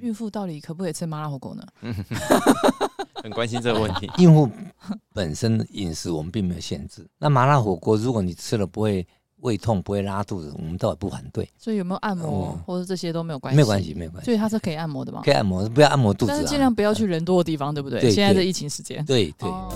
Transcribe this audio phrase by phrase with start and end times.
[0.00, 1.62] 孕妇到底可不可以吃麻辣火锅呢？
[3.22, 4.10] 很关心这个问题。
[4.18, 4.48] 孕妇
[5.12, 9.06] 本身饮食我们并没有限制，那麻辣火锅如果你吃了不会
[9.40, 11.46] 胃痛、不会拉肚子，我们倒也不反对。
[11.58, 13.56] 所以有没有按摩、嗯、或者这些都没有关系？
[13.56, 14.24] 没有关系，没有关系。
[14.24, 15.20] 所以它是可以按摩的吗？
[15.22, 18.00] 可以按摩，不要按摩肚子、啊，但是尽量不要去人多的地方，对不对？
[18.00, 19.04] 对，现在的疫情时间。
[19.04, 19.50] 对对。
[19.50, 19.70] 哦、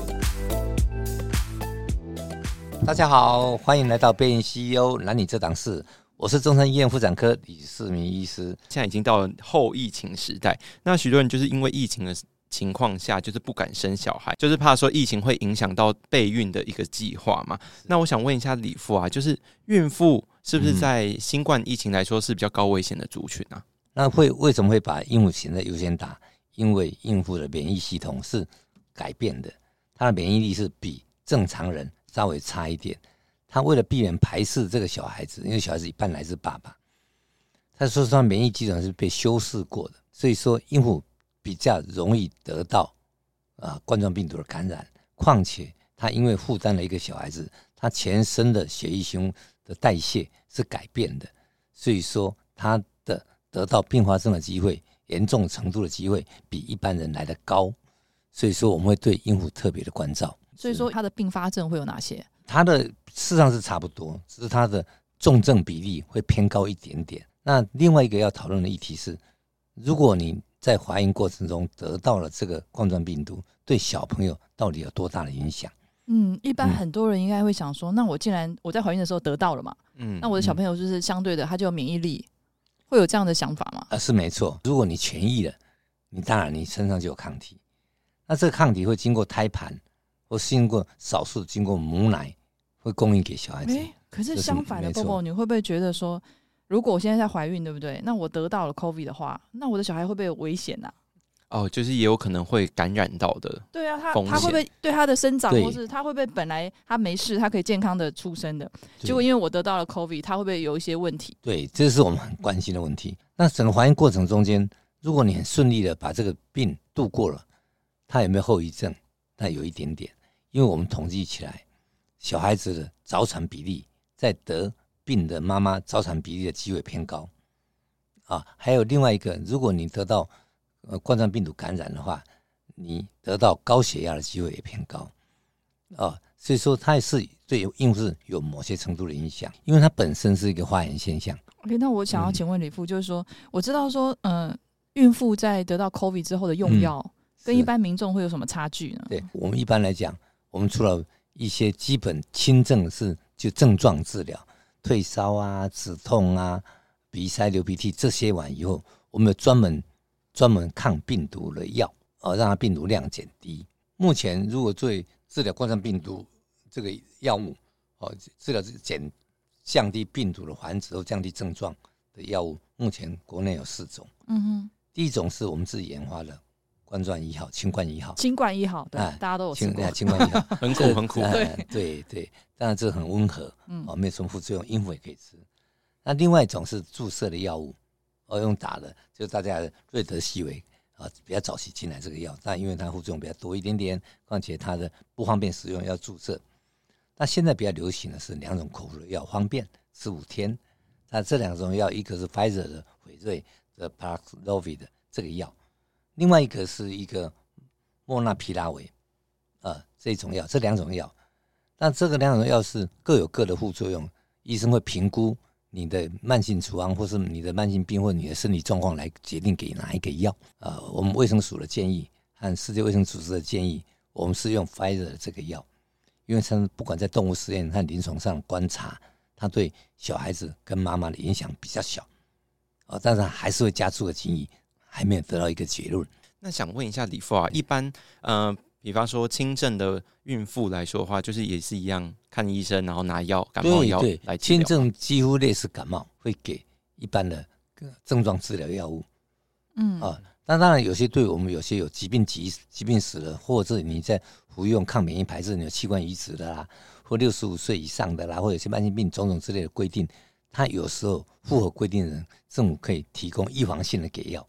[2.87, 5.85] 大家好，欢迎来到贝因 CEO 男女这档事。
[6.17, 8.57] 我是中山医院妇产科李世民医师。
[8.69, 12.15] 现在已经到了后疫情时代，那许多人就是因为疫情的
[12.49, 17.59] 情况下，就是不敢生小孩，就是怕说疫情会影响到备孕的一个计划嘛。
[17.87, 23.59] 那我想问一下李父啊，就是孕妇是不是在新冠疫情来说是比较高危险的族群啊？
[23.59, 26.19] 嗯、那会为什么会把孕妇选在优先打？
[26.55, 28.47] 因为孕妇的免疫系统是
[28.95, 29.53] 改变的，
[29.97, 32.97] 她的免疫力是比正常人稍微差一点。
[33.55, 36.77] 他为了避免排斥这个小孩子，因为小孩子一半来自爸爸，
[37.73, 41.01] 他说他免疫基本上是被修饰过的，所以说孕妇
[41.41, 42.93] 比较容易得到
[43.59, 44.85] 啊冠状病毒的感染。
[45.15, 49.33] 况且他因为负担了一个小孩子，他全身的血液循环
[49.65, 51.29] 的代谢是改变的，
[51.73, 57.73] 所以说他的得到并发症的机会、严重程度的机会比一般人来的高。
[58.33, 60.37] 所以说我们会对孕妇特别的关照。
[60.57, 62.27] 所以说他的并发症会有哪些？
[62.47, 64.85] 他的事实上是差不多，只是它的
[65.21, 67.25] 重症比例会偏高一点点。
[67.43, 69.17] 那另外一个要讨论的议题是，
[69.75, 75.71] 如果你在怀孕过程中得到了这个冠状病毒，对小朋友到底有多大的影响？
[76.07, 82.27] 嗯，一般很多人应该会想说，嗯、那我既然我在怀孕的时候得到了嘛，嗯，那我的小朋友就是相对的，他就有免疫力，
[82.87, 83.87] 会有这样的想法吗？
[83.91, 84.61] 啊，是没错。
[84.65, 85.55] 如果你痊愈了，
[86.11, 87.61] 你当然你身上就有抗体，
[88.27, 89.81] 那这个抗体会经过胎盘。
[90.27, 92.35] 或是经过少数经过母奶
[92.85, 93.73] 会供应给小孩子。
[93.73, 96.23] 欸，可是相反的，波波，你会不会觉得说，
[96.69, 97.99] 如果我现在在怀孕，对不对？
[98.05, 100.89] 那我得到了 COVID 的话，那我的小孩会不会有危险呢？
[101.49, 103.63] 哦，就是也有可能会感染到的。
[103.73, 108.71] 对啊，他他会不会对他的生长，或是他会不会本来他没事，他可以健康的出生的？
[108.99, 111.35] 结果因为我得到了 COVID，他会不会有一些问题？
[111.41, 113.17] 对，这是我们很关心的问题。
[113.35, 114.69] 那整个怀孕过程中间，
[115.01, 117.41] 如果你很顺利的把这个病度过了，
[118.07, 118.95] 他有没有后遗症？
[119.37, 120.11] 那有一点点，
[120.51, 121.64] 因为我们统计起来，
[122.25, 123.87] 小孩子的早产比例，
[124.17, 124.73] 在得
[125.05, 127.29] 病的妈妈早产比例的机会偏高，
[128.25, 130.27] 啊，还有另外一个，如果你得到
[130.89, 132.25] 呃冠状病毒感染的话，
[132.77, 135.07] 你得到高血压的机会也偏高，
[135.97, 141.39] 啊，所以说它也是对孕妇有某些程度的影响，因为它本身是一个化炎现象。
[141.59, 144.59] OK，那我想要请问李副，就是说，我知道说，嗯、呃，
[144.95, 147.05] 孕妇在得到 COVID 之后的用药。
[147.05, 147.11] 嗯
[147.45, 149.05] 跟一般民众会有什么差距呢？
[149.11, 150.17] 对我们一般来讲，
[150.49, 154.49] 我们除了一些基本轻症是就症状治疗，
[154.83, 156.63] 退烧啊、止痛啊、
[157.11, 159.83] 鼻塞、流鼻涕这些完以后，我们有专门
[160.33, 163.67] 专门抗病毒的药，哦，让它病毒量减低。
[163.97, 164.91] 目前如果做
[165.29, 166.25] 治疗冠状病毒
[166.71, 167.57] 这个药物，
[167.99, 169.11] 哦，治疗减
[169.63, 171.75] 降低病毒的繁殖或降低症状
[172.13, 174.07] 的药物，目前国内有四种。
[174.27, 176.41] 嗯哼，第一种是我们自己研发的。
[176.85, 185.37] 冠状一号、清冠一号、清冠一号，对，大家都有清清冠一号，很苦很苦，对对对，当然这很温和，嗯，哦，没有什么副作用，孕妇也可以吃。
[186.03, 187.75] 那另外一种是注射的药物，
[188.27, 190.63] 哦，用打的，就大家瑞德西韦
[190.97, 196.41] 啊，比较早期进来这个药，但因为它副作用比较多一点点，况且它的不方便使用，要注射。
[197.17, 200.57] 那现在比较流行的是两种口服的药，方便十五天。
[201.09, 203.45] 那这两种药，一个是 Pfizer 的辉瑞
[203.77, 205.55] 的 Paxlovid 的这个药。
[206.15, 207.33] 另外一个是一个
[208.05, 208.89] 莫纳皮拉韦，
[209.61, 211.13] 啊，这种药，这两种药，
[211.77, 214.09] 那这个两种药是各有各的副作用，
[214.43, 215.37] 医生会评估
[215.71, 220.35] 你的慢性处方或是你的慢性病或你的身体状况来决定给哪一个药。
[220.59, 225.65] 啊，我们卫生署的建议和世界卫生组织的建议，我们是用 Pfizer 的这个药，
[226.27, 229.01] 因为它不管在动物实验和临床上观察，
[229.35, 232.07] 它对小孩子跟妈妈的影响比较小，
[232.87, 234.49] 啊，但是还是会加速的建议。
[234.95, 236.07] 还没有得到一个结论。
[236.39, 244.37] 那想问一下李副啊，一般呃，比方说轻症的孕妇来说的话，就是也是一样看医生，然后拿药感冒药来。
[244.37, 246.65] 轻症几乎类似感冒，会给
[246.95, 247.45] 一般的
[248.05, 249.05] 症状治疗药物。
[249.75, 256.69] 嗯啊，那当然有些对我们有些有疾病疾疾病史的，或者你在服用抗免疫排斥、你有器官移植的啦，
[257.03, 260.07] 或六十五岁以上的啦，或者有些慢性病种种之类的规定，
[260.53, 264.47] 它有时候符合规定的人，政府可以提供预防性的给药。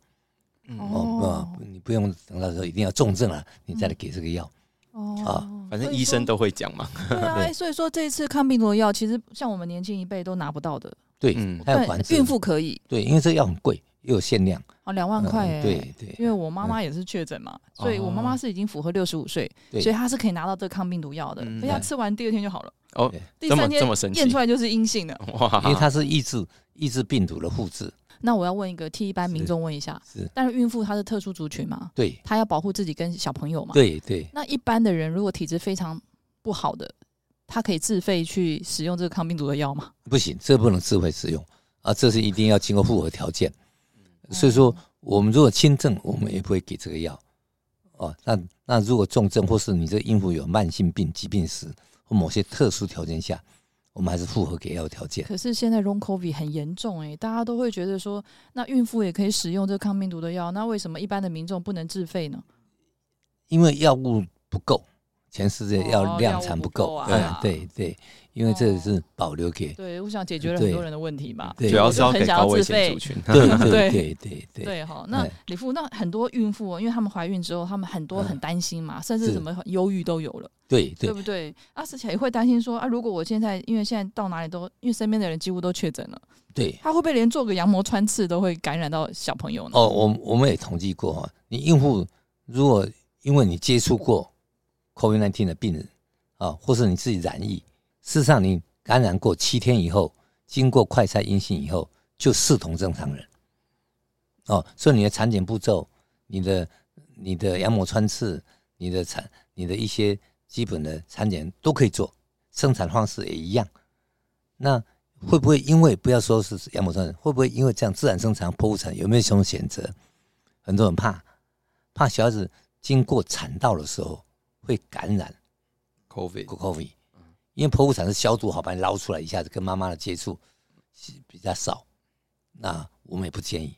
[0.79, 4.49] 哦不，你不用等到时候一定要重症了，你再来给这个药。
[4.91, 6.87] 哦，啊，反正医生都会讲嘛。
[7.09, 10.91] 对啊，所以说这一次抗病毒的药，其实像我们年轻一辈都拿不到的。
[11.19, 11.35] 对，
[11.65, 12.15] 还有管制。
[12.15, 12.81] 孕妇可以。
[12.87, 22.73] 对，因为这个药很贵，又有限量，啊，两万块哎，对对，因为我妈妈也是确诊嘛，所以我妈妈是已经符合六十五岁，所以她是可以拿到这个抗病毒药的，而且她吃完第二天就好了。
[22.93, 25.61] 哦，第三天验出来就是阴性的，哇！
[25.65, 27.91] 因为它是抑制抑制病毒的复制。
[28.25, 31.91] 那我要问一个，替一般民众问一下，是，但是孕妇她是特殊族群嘛？
[31.93, 33.73] 对，她要保护自己跟小朋友嘛？
[33.73, 34.27] 对对。
[34.33, 36.01] 那一般的人如果体质非常
[36.41, 36.93] 不好的，
[37.45, 39.91] 他可以自费去使用这个抗病毒的药吗？
[40.09, 41.45] 不行，这不能自费使用
[41.83, 43.53] 啊，这是一定要经过符合条件。
[44.31, 47.17] 所以说，我们如果轻症，我们也不会给这个药。
[47.97, 51.67] 哦，那那如果重症或是你这个孕妇有慢性病疾病史
[52.03, 53.41] 或某些特殊条件下，
[53.95, 55.25] 我们还是符合给药条件。
[55.25, 58.21] 可是现在 Long COVID 很严重哎，大家都会觉得说，
[58.51, 62.43] 那孕妇也可以使用这个抗病毒的药，那为什么一般的民众不能自费呢？
[63.47, 64.83] 因为药物不够。
[65.35, 67.97] 全世界要量产不够，啊，对对，
[68.31, 74.47] 因为这是保留给，对，我想解决了很多人的问题嘛，主要是要给高危险族群，对对对 对。
[74.53, 74.85] 对，对。
[74.85, 75.05] 哈。
[75.09, 81.11] 那李富，那很多孕妇，因为他们怀孕之后，他们很多很担心嘛，甚至什么忧郁都有了，对对。
[81.11, 81.53] 不对？
[81.73, 86.21] 啊，而且也会担心说啊，如果我现在因为现在到哪里都，因为身边的人几乎都确诊了，
[86.53, 89.71] 对，他会不会连做个羊膜穿刺都会感染到小朋友呢？
[89.73, 92.07] 哦，我我们也统计过哈，你孕妇
[92.45, 92.87] 如果
[93.23, 94.31] 因为你接触过。
[94.95, 95.87] COVID-19 的病人
[96.37, 97.57] 啊，或是你自己染疫，
[98.01, 100.13] 事实上你感染过七天以后，
[100.47, 103.27] 经过快筛阴性以后，就视同正常人。
[104.47, 105.87] 哦，所以你的产检步骤、
[106.27, 106.67] 你的、
[107.13, 108.43] 你的羊膜穿刺、
[108.77, 112.13] 你的产、你的一些基本的产检都可以做，
[112.51, 113.67] 生产方式也一样。
[114.55, 114.81] 那
[115.27, 119.89] 会不会因为不要说是羊膜穿刺，会不会因为这样自然生产、剖腹产有没有什么选择？
[120.61, 121.23] 很多人怕，
[121.93, 122.49] 怕小孩子
[122.81, 124.24] 经过产道的时候。
[124.65, 125.33] 会感染
[126.09, 126.91] COVID，COVID，
[127.53, 130.39] 因为剖腹产是消毒好，把你捞出来，一下子跟妈妈的接触
[130.91, 131.85] 是比较少，
[132.51, 133.77] 那我们也不建议。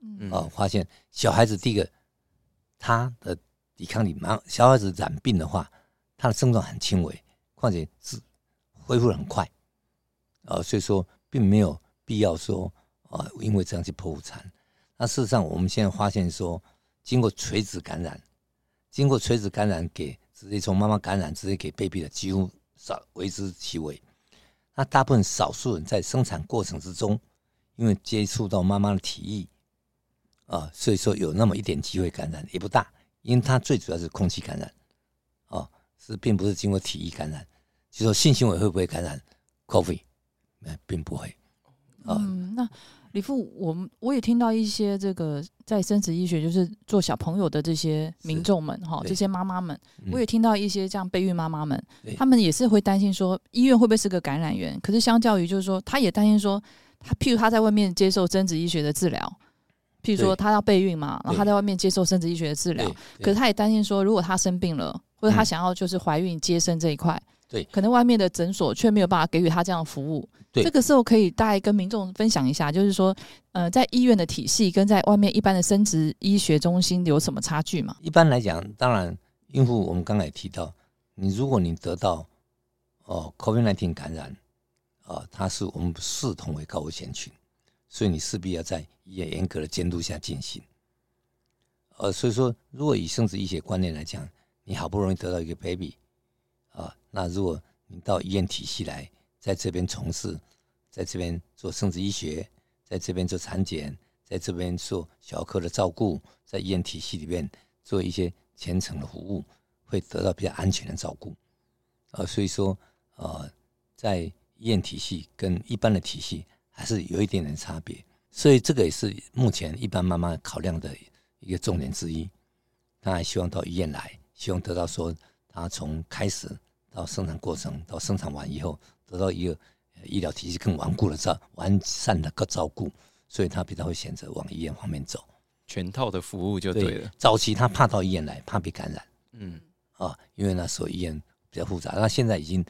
[0.00, 1.88] 嗯，哦，发现小孩子第一个
[2.78, 3.36] 他的
[3.76, 5.70] 抵抗力蛮，小孩子染病的话，
[6.16, 7.24] 他的症状很轻微，
[7.54, 8.20] 况且是
[8.72, 9.48] 恢复很快，
[10.46, 12.72] 呃，所以说并没有必要说
[13.10, 14.50] 啊，因为这样去剖腹产。
[14.96, 16.62] 那事实上，我们现在发现说，
[17.02, 18.20] 经过垂直感染，
[18.90, 20.18] 经过垂直感染给。
[20.42, 24.02] 直接从妈妈感染直接给 baby 的几乎少为之其微，
[24.74, 27.16] 那大部分少数人在生产过程之中，
[27.76, 29.46] 因为接触到妈妈的体液
[30.46, 34.74] 啊，所以说有那么一点机会感染也不大，因为它最主要是空气感染，
[35.46, 37.46] 啊，是并不是经过体液感染。
[37.92, 39.22] 就说性行为会不会感染
[39.68, 40.00] COVID？
[40.58, 41.28] 那并不会。
[42.04, 42.68] 啊、嗯，那。
[43.12, 49.78] 李富，我们我也听到一些这个在生殖医学，就是做小朋友的这些民众们哈，这些妈妈们，
[50.10, 51.82] 我也听到一些这样备孕妈妈们，
[52.16, 54.78] 他们也是会担心说，医院会不会是个感染源？
[54.80, 56.62] 可是相较于就是说，他也担心说，
[57.00, 59.20] 他譬如他在外面接受生殖医学的治疗，
[60.02, 67.20] 譬如说他要备孕嘛，然后他在外面接受生殖医学的治疗，可是他也担心说，如果他生病了，或者他想要就是怀孕接生这一块。
[67.52, 70.26] 对，可能外面的诊所却没有办法给予他这样的服务。
[70.50, 73.14] 对，这个时候可以大概跟民众分享一下，就是说，
[73.52, 77.94] 呃，在医院的体系跟在外面一般的生殖医学中心有什么差距吗？
[78.00, 79.14] 一般来讲，当然，
[79.48, 80.72] 孕妇我们刚才也提到，
[81.14, 82.26] 你如果你得到
[83.04, 84.34] 哦 COVID-19 感染，
[85.02, 87.30] 啊、呃，它是我们视同为高危险群，
[87.86, 90.62] 所以你势必要在医院严格的监督下进行。
[91.98, 94.26] 呃，所以说，如果以生殖医学观念来讲，
[94.64, 95.94] 你好不容易得到一个 baby。
[96.72, 100.38] 啊，那如果你到医院体系来，在这边从事，
[100.90, 102.48] 在这边做生殖医学，
[102.84, 107.48] 在这边做产检，在这边做小儿科的照顾，在医院体系里面
[107.82, 109.44] 做一些全程的服务，
[109.84, 111.36] 会得到比较安全的照顾。
[112.12, 112.78] 啊，所以说，
[113.16, 113.50] 呃，
[113.94, 114.20] 在
[114.56, 118.02] 医院体系跟一般的体系还是有一点点差别。
[118.30, 120.96] 所以这个也是目前一般妈妈考量的
[121.40, 122.30] 一个重点之一。
[123.00, 125.14] 她还希望到医院来，希望得到说。
[125.52, 126.48] 他从开始
[126.90, 129.56] 到生产过程到生产完以后，得到一个
[130.04, 132.90] 医疗体系更稳固的照完善的个照顾，
[133.28, 135.22] 所以他比较会选择往医院方面走，
[135.66, 136.90] 全套的服务就对了。
[136.90, 139.60] 对，早期他怕到医院来，怕被感染，嗯
[139.92, 142.64] 啊，因为那时候医院比较复杂，那现在已经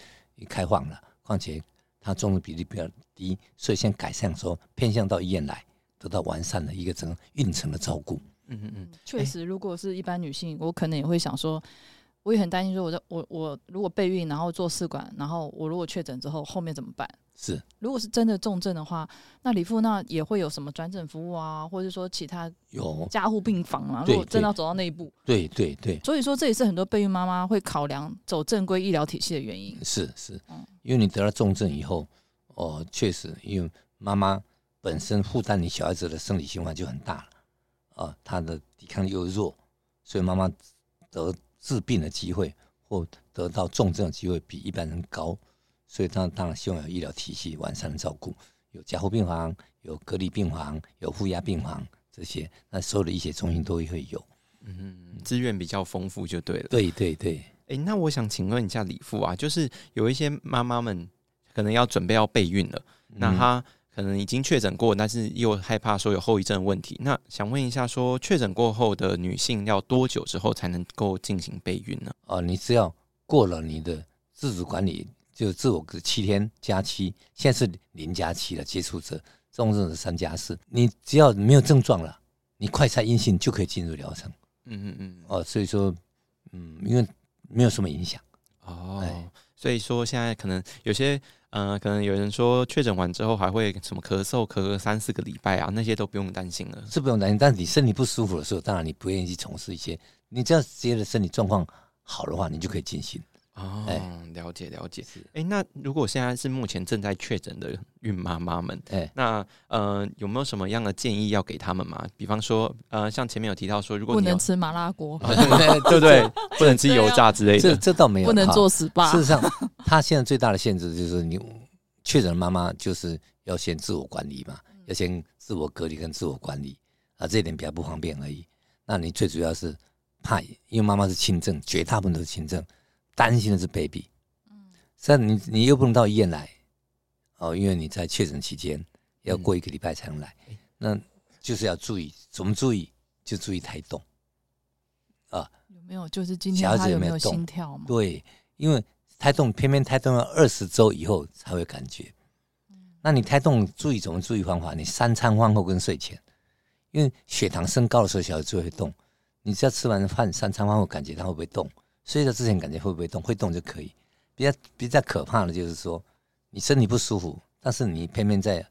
[0.48, 1.62] 开放了，况且
[2.00, 5.64] 他中的比例比较低，所以先改善说偏向到医院来，
[5.98, 8.20] 得到完善的一个整个孕程的照顾。
[8.48, 11.62] 嗯嗯嗯，确实，如果是一般女性，我可能也会想说。
[12.22, 17.08] 我也很担心，说我在我我如果备孕，然后做试管，然后我如果确诊之后，后面怎么办？
[17.34, 19.08] 是，如果是真的重症的话，
[19.42, 24.04] 那李富那也会有什么转诊服务啊，或者说其他有加护病房啊？
[24.06, 29.76] 如果真的要走到那一步，对对对，所以说这也是很多备孕妈妈会考量走正规医疗体系的原因。
[29.82, 30.40] 是是，
[30.82, 32.06] 因为你得了重症以后，
[32.54, 34.40] 哦，确实，因为妈妈
[34.80, 37.26] 本身负担你小孩子的生理循环就很大
[37.96, 39.56] 了，啊，他的抵抗力又弱，
[40.04, 40.48] 所以妈妈
[41.10, 42.52] 得致病的机会
[42.82, 45.38] 或得到重症的机会比一般人高，
[45.86, 48.36] 所以他当然希望有医疗体系完善的照顾，
[48.72, 54.22] 有加护病房、有隔离病房、有负压病房这些，那所有的医学中心都会有，
[54.60, 56.68] 嗯，资源比较丰富就对了。
[56.68, 61.08] 对对对，哎、欸，那我想请问一下李父啊，就是有一些妈妈们
[61.54, 63.64] 可能要准备要备孕了，嗯、那她。
[63.94, 66.98] 可能已经确诊过，但是又害怕说有后遗症的问题。
[67.02, 72.10] 那想问一下，说确诊过后的女性要多久之后才能够进行备孕呢？
[72.24, 72.94] 哦，你只要
[73.26, 78.64] 过了你的自主管理，就自我七天加七，现在是零加七了。
[78.64, 79.22] 接触者，
[79.52, 80.58] 重症是三加四。
[80.68, 82.18] 你只要没有症状了，
[82.56, 84.32] 你快筛阴性就可以进入疗程。
[84.64, 85.24] 嗯嗯嗯。
[85.28, 85.94] 哦，所以说，
[86.52, 87.06] 嗯，因为
[87.48, 88.20] 没有什么影响。
[88.64, 89.30] 哦，哎、
[89.62, 91.20] 所以说现在可能有些。
[91.52, 97.36] 呃，可能有人说确诊完之后还会什么咳嗽，咳个三四个礼拜啊，那些都不用担心了，是不用担心。
[97.36, 99.98] 但是你身体不舒服的时候，当然你不愿意去从事一些，
[100.30, 101.66] 你只要自己的身体状况
[102.02, 103.20] 好的话，你就可以进行。
[103.54, 103.84] 哦，
[104.32, 105.04] 了解了解。
[105.28, 112.02] 哎、欸，那如果现在是目前正在确诊的孕妈妈们，哎，那呃有没有什么样的建议要给他们吗？
[112.16, 116.26] 比方说，呃，像前面有提到说，如果你不能吃麻辣锅， 对不对？
[116.58, 118.26] 不能吃油炸之类的，这这倒没有。
[118.26, 119.10] 不能做 SPA。
[119.10, 119.42] 事实上，
[119.84, 121.38] 他现在最大的限制就是你
[122.04, 126.78] 确诊的妈妈就是要先自我管理嘛，要先自我隔离跟自我管理
[127.18, 128.46] 啊，这一点比较不方便而已。
[128.86, 129.76] 那你最主要是
[130.22, 132.64] 怕，因为妈妈是轻症，绝大部分都是轻症。
[133.14, 134.08] 担心的是 baby，
[134.50, 134.72] 嗯，
[135.04, 136.48] 但你你又不能到医院来，
[137.38, 138.84] 哦，因为你在确诊期间
[139.22, 141.00] 要过一个礼拜才能来，嗯、那
[141.40, 142.90] 就是要注意，怎么注意？
[143.24, 144.02] 就注意胎动，
[145.30, 146.08] 啊，有没有？
[146.08, 147.84] 就是今天他有没有心跳吗？
[147.86, 148.22] 对，
[148.56, 148.82] 因为
[149.16, 152.12] 胎动偏偏胎动要二十周以后才会感觉，
[152.70, 154.74] 嗯，那你胎动注意怎么注意方法？
[154.74, 156.20] 你三餐饭后跟睡前，
[156.90, 158.92] 因为血糖升高的时候小孩就会动，
[159.42, 161.70] 你只要吃完饭三餐饭后感觉他会不会动？
[162.04, 163.22] 睡觉之前感觉会不会动？
[163.22, 163.92] 会动就可以。
[164.34, 166.02] 比较比较可怕的就是说，
[166.50, 168.66] 你身体不舒服，但是你偏偏在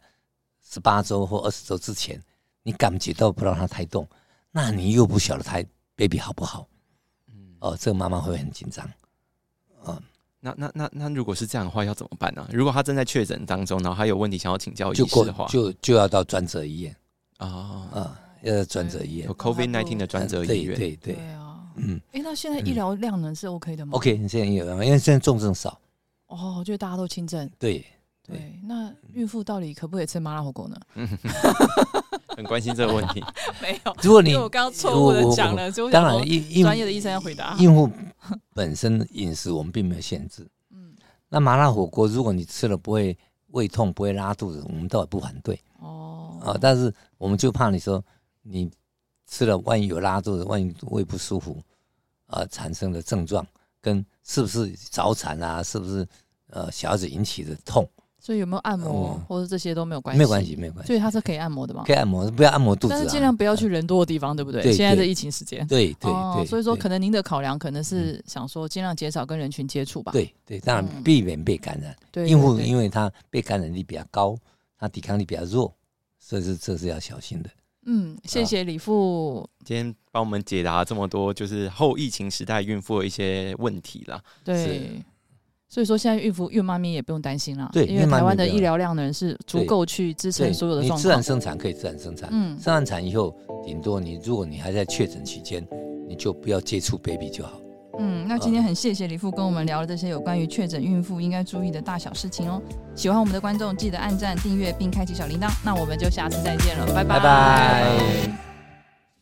[0.68, 2.22] 十八周或二十周之前，
[2.64, 4.08] 你感觉到不让他胎动，
[4.50, 6.68] 那你又不晓得胎 baby 好不好？
[7.28, 8.90] 嗯，哦，这个妈妈会很紧张。
[9.86, 10.02] 嗯，
[10.40, 12.46] 那那那那如果是这样的话，要怎么办呢？
[12.52, 16.96] 如果他正在确诊当中，然后还有问题想要请教医师的话，就就要到专责医院
[17.38, 21.14] 啊啊，嗯、要到专责医院，有 COVID nineteen 的专责医院，对对对。
[21.14, 21.51] 对
[21.82, 25.80] 嗯，哎、欸，那现在医疗量能是 OK 的吗？OK，现在有，因为现在重症少。
[26.28, 27.50] 哦，我觉得大家都轻症。
[27.58, 27.84] 对
[28.24, 30.78] 对，对，那孕妇到底可不可以吃麻辣火锅呢？
[32.38, 33.24] 很关心这个问题。
[33.62, 36.14] 没有，如果你我刚刚错误的讲了，就当然，
[36.62, 37.58] 专业的医生要回答。
[37.58, 37.90] 孕妇
[38.54, 40.48] 本身饮食我们并没有限制。
[40.70, 40.94] 嗯，
[41.30, 45.60] 那麻辣火锅如果你吃了不会胃痛、不会拉肚子，我们倒也不反对。
[45.80, 48.04] 哦啊，但是我们就怕你说
[48.44, 48.72] 你。
[49.28, 51.64] 吃了，万一有拉肚子，万一胃不舒服，啊、
[52.32, 53.46] 呃，产生的症状
[53.80, 56.08] 跟是不是早产啊，是不是
[56.48, 57.88] 呃小孩子引起的痛？
[58.24, 60.18] 所以有没有按摩、嗯、或者这些都没有关系？
[60.20, 60.88] 没有关系，没有关系。
[60.88, 61.84] 所以它是可以按摩的吗？
[61.88, 64.62] 可以按摩，不要按摩肚子、啊，但是尽量不要去人多的地方，对不对？
[64.62, 66.46] 对，现在的疫情时间，对对对，对。
[66.46, 70.12] 所以说，可能您的考量可能是想说尽量减少跟人群接触吧。
[70.12, 71.96] 对对，当然避免被感染。
[72.12, 74.38] 对、嗯，孕妇因为她被感染力比较高，
[74.78, 75.74] 她抵抗力比较弱，
[76.20, 77.50] 所以是这是要小心的。
[77.94, 84.24] 嗯，谢谢李富，今天帮我们解答这么多，就是后疫情时代孕妇的一些问题啦。
[84.46, 85.04] 对，
[85.68, 91.00] 所以说现在孕妇孕妈咪也不用担心了，对，因为台湾的医疗量呢是足够去支撑所有的状况。
[91.00, 95.68] 你自然生产可以自然生产，嗯，生完产以后，顶多你如果你还在确诊期间，
[96.08, 97.60] 你就不要接触 baby 就好。
[98.00, 102.62] 嗯，那今天很谢谢李富跟我们聊了这些有关于确诊孕妇应该注意的大小事情哦。
[102.96, 105.50] 喜欢我们的观众记得按赞、订阅并开启小铃铛。
[105.64, 107.20] 那我们就下次再见了，拜拜。
[107.20, 108.51] 拜拜。